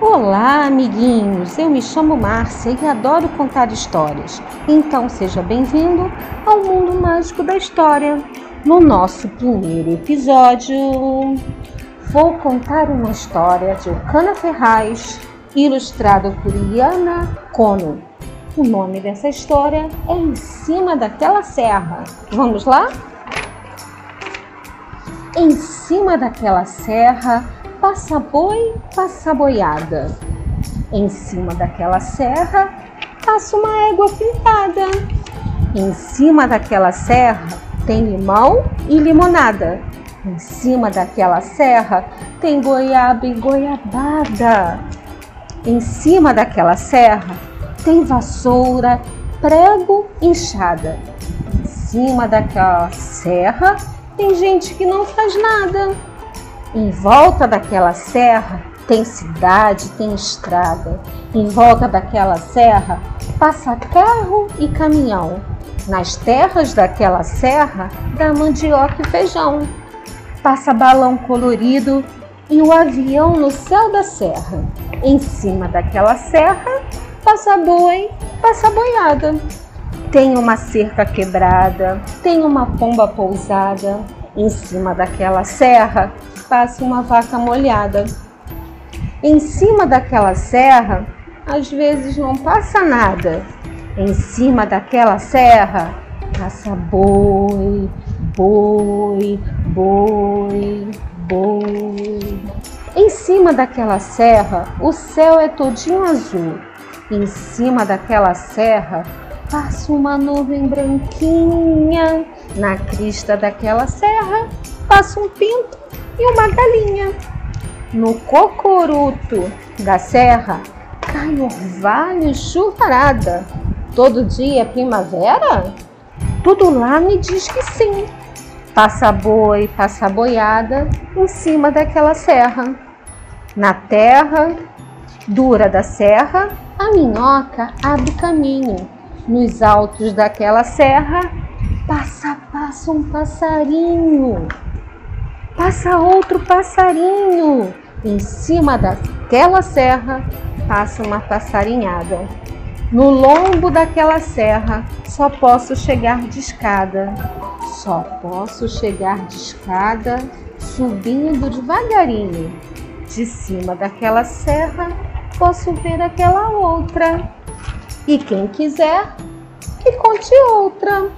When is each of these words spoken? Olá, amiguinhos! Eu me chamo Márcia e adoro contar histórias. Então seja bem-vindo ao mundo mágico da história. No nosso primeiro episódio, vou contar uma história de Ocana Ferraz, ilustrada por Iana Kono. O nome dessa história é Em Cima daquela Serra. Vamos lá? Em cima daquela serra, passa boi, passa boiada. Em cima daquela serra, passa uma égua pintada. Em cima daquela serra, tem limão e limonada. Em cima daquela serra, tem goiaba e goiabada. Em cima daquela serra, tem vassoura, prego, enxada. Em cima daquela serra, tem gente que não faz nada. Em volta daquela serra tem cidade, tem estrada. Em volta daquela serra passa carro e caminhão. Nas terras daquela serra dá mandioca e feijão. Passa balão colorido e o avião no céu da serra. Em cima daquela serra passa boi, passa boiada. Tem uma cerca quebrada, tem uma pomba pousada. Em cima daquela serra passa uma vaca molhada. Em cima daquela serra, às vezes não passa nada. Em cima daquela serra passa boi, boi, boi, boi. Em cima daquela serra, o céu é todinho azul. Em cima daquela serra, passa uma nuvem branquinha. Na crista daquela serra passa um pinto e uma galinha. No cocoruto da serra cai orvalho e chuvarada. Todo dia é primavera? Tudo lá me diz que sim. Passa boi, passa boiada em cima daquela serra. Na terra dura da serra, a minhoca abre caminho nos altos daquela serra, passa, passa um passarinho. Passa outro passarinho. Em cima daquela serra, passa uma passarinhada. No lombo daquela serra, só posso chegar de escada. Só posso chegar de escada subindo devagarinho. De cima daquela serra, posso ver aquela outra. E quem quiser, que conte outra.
Olá, 0.00 0.66
amiguinhos! 0.66 1.58
Eu 1.58 1.68
me 1.68 1.82
chamo 1.82 2.16
Márcia 2.16 2.70
e 2.80 2.86
adoro 2.86 3.28
contar 3.30 3.72
histórias. 3.72 4.40
Então 4.68 5.08
seja 5.08 5.42
bem-vindo 5.42 6.08
ao 6.46 6.62
mundo 6.62 6.94
mágico 6.94 7.42
da 7.42 7.56
história. 7.56 8.22
No 8.64 8.78
nosso 8.78 9.28
primeiro 9.30 9.94
episódio, 9.94 10.76
vou 12.12 12.34
contar 12.34 12.88
uma 12.88 13.10
história 13.10 13.74
de 13.74 13.90
Ocana 13.90 14.36
Ferraz, 14.36 15.20
ilustrada 15.56 16.30
por 16.44 16.54
Iana 16.54 17.36
Kono. 17.52 18.00
O 18.56 18.62
nome 18.62 19.00
dessa 19.00 19.28
história 19.28 19.88
é 20.08 20.12
Em 20.12 20.36
Cima 20.36 20.96
daquela 20.96 21.42
Serra. 21.42 22.04
Vamos 22.30 22.64
lá? 22.64 22.88
Em 25.36 25.50
cima 25.50 26.16
daquela 26.18 26.64
serra, 26.64 27.44
passa 27.80 28.18
boi, 28.18 28.74
passa 28.94 29.34
boiada. 29.34 30.10
Em 30.92 31.08
cima 31.08 31.54
daquela 31.54 32.00
serra, 32.00 32.72
passa 33.24 33.56
uma 33.56 33.88
égua 33.90 34.08
pintada. 34.10 34.86
Em 35.74 35.92
cima 35.92 36.48
daquela 36.48 36.92
serra, 36.92 37.46
tem 37.86 38.04
limão 38.04 38.64
e 38.88 38.98
limonada. 38.98 39.80
Em 40.24 40.38
cima 40.38 40.90
daquela 40.90 41.40
serra, 41.40 42.04
tem 42.40 42.60
goiaba 42.60 43.26
e 43.26 43.34
goiabada. 43.34 44.80
Em 45.64 45.80
cima 45.80 46.34
daquela 46.34 46.76
serra, 46.76 47.36
tem 47.84 48.04
vassoura, 48.04 49.00
prego, 49.40 50.06
enxada. 50.20 50.98
Em 51.54 51.66
cima 51.66 52.26
daquela 52.26 52.90
serra, 52.90 53.76
tem 54.16 54.34
gente 54.34 54.74
que 54.74 54.84
não 54.84 55.04
faz 55.04 55.40
nada. 55.40 55.94
Em 56.74 56.90
volta 56.90 57.48
daquela 57.48 57.94
serra 57.94 58.60
tem 58.86 59.02
cidade, 59.02 59.88
tem 59.90 60.14
estrada. 60.14 61.00
Em 61.34 61.48
volta 61.48 61.88
daquela 61.88 62.36
serra 62.36 63.00
passa 63.38 63.74
carro 63.76 64.48
e 64.58 64.68
caminhão. 64.68 65.40
Nas 65.86 66.16
terras 66.16 66.74
daquela 66.74 67.22
serra 67.22 67.88
dá 68.18 68.34
mandioca 68.34 69.00
e 69.00 69.08
feijão. 69.08 69.66
Passa 70.42 70.74
balão 70.74 71.16
colorido 71.16 72.04
e 72.50 72.60
o 72.60 72.70
avião 72.70 73.32
no 73.32 73.50
céu 73.50 73.90
da 73.90 74.02
serra. 74.02 74.62
Em 75.02 75.18
cima 75.18 75.68
daquela 75.68 76.16
serra 76.16 76.82
passa 77.24 77.56
boi, 77.56 78.10
passa 78.42 78.70
boiada. 78.70 79.36
Tem 80.12 80.36
uma 80.36 80.56
cerca 80.58 81.06
quebrada, 81.06 82.00
tem 82.22 82.42
uma 82.42 82.66
pomba 82.66 83.08
pousada. 83.08 84.00
Em 84.36 84.48
cima 84.50 84.94
daquela 84.94 85.42
serra 85.42 86.12
passa 86.48 86.82
uma 86.82 87.02
vaca 87.02 87.38
molhada. 87.38 88.04
Em 89.22 89.38
cima 89.38 89.86
daquela 89.86 90.34
serra, 90.34 91.06
às 91.46 91.70
vezes 91.70 92.16
não 92.16 92.34
passa 92.36 92.82
nada. 92.82 93.42
Em 93.96 94.14
cima 94.14 94.64
daquela 94.64 95.18
serra 95.18 95.94
passa 96.38 96.70
boi, 96.74 97.88
boi, 98.36 99.40
boi, 99.66 100.90
boi. 101.28 102.40
Em 102.96 103.10
cima 103.10 103.52
daquela 103.52 103.98
serra, 103.98 104.64
o 104.80 104.92
céu 104.92 105.38
é 105.38 105.48
todinho 105.48 106.04
azul. 106.04 106.58
Em 107.10 107.26
cima 107.26 107.84
daquela 107.84 108.34
serra, 108.34 109.02
passa 109.50 109.92
uma 109.92 110.16
nuvem 110.16 110.66
branquinha. 110.66 112.24
Na 112.56 112.76
crista 112.76 113.36
daquela 113.36 113.86
serra 113.86 114.48
passa 114.88 115.20
um 115.20 115.28
pinto 115.28 115.78
e 116.18 116.32
uma 116.32 116.48
galinha. 116.48 117.12
No 117.92 118.14
cocoruto 118.20 119.50
da 119.78 119.98
serra 119.98 120.60
cai 121.00 121.38
orvalho 121.40 122.30
e 122.30 122.34
chuvarada. 122.34 123.46
Todo 123.94 124.24
dia 124.24 124.62
é 124.62 124.64
primavera? 124.64 125.72
Tudo 126.44 126.70
lá 126.70 127.00
me 127.00 127.18
diz 127.18 127.48
que 127.48 127.62
sim. 127.62 128.06
Passa 128.74 129.10
boi, 129.10 129.68
passa 129.76 130.08
boiada 130.08 130.88
em 131.16 131.26
cima 131.26 131.70
daquela 131.70 132.14
serra. 132.14 132.74
Na 133.56 133.74
terra 133.74 134.54
dura 135.26 135.68
da 135.68 135.82
serra, 135.82 136.50
a 136.78 136.92
minhoca 136.92 137.72
abre 137.82 138.12
caminho 138.12 138.88
nos 139.28 139.62
altos 139.62 140.14
daquela 140.14 140.64
serra, 140.64 141.20
passa, 141.86 142.36
passa 142.50 142.90
um 142.90 143.02
passarinho. 143.02 144.48
Passa 145.58 145.98
outro 145.98 146.38
passarinho. 146.38 147.74
Em 148.04 148.20
cima 148.20 148.78
daquela 148.78 149.60
serra, 149.60 150.24
passa 150.68 151.02
uma 151.02 151.18
passarinhada. 151.18 152.28
No 152.92 153.10
lombo 153.10 153.68
daquela 153.68 154.20
serra, 154.20 154.84
só 155.04 155.28
posso 155.28 155.74
chegar 155.74 156.20
de 156.28 156.38
escada. 156.38 157.12
Só 157.82 158.02
posso 158.22 158.68
chegar 158.68 159.18
de 159.26 159.34
escada 159.34 160.18
subindo 160.60 161.50
devagarinho. 161.50 162.56
De 163.08 163.26
cima 163.26 163.74
daquela 163.74 164.22
serra, 164.22 164.88
posso 165.36 165.72
ver 165.72 166.00
aquela 166.00 166.50
outra. 166.50 167.32
E 168.06 168.16
quem 168.16 168.46
quiser, 168.46 169.12
que 169.80 169.90
conte 169.96 170.32
outra. 170.52 171.10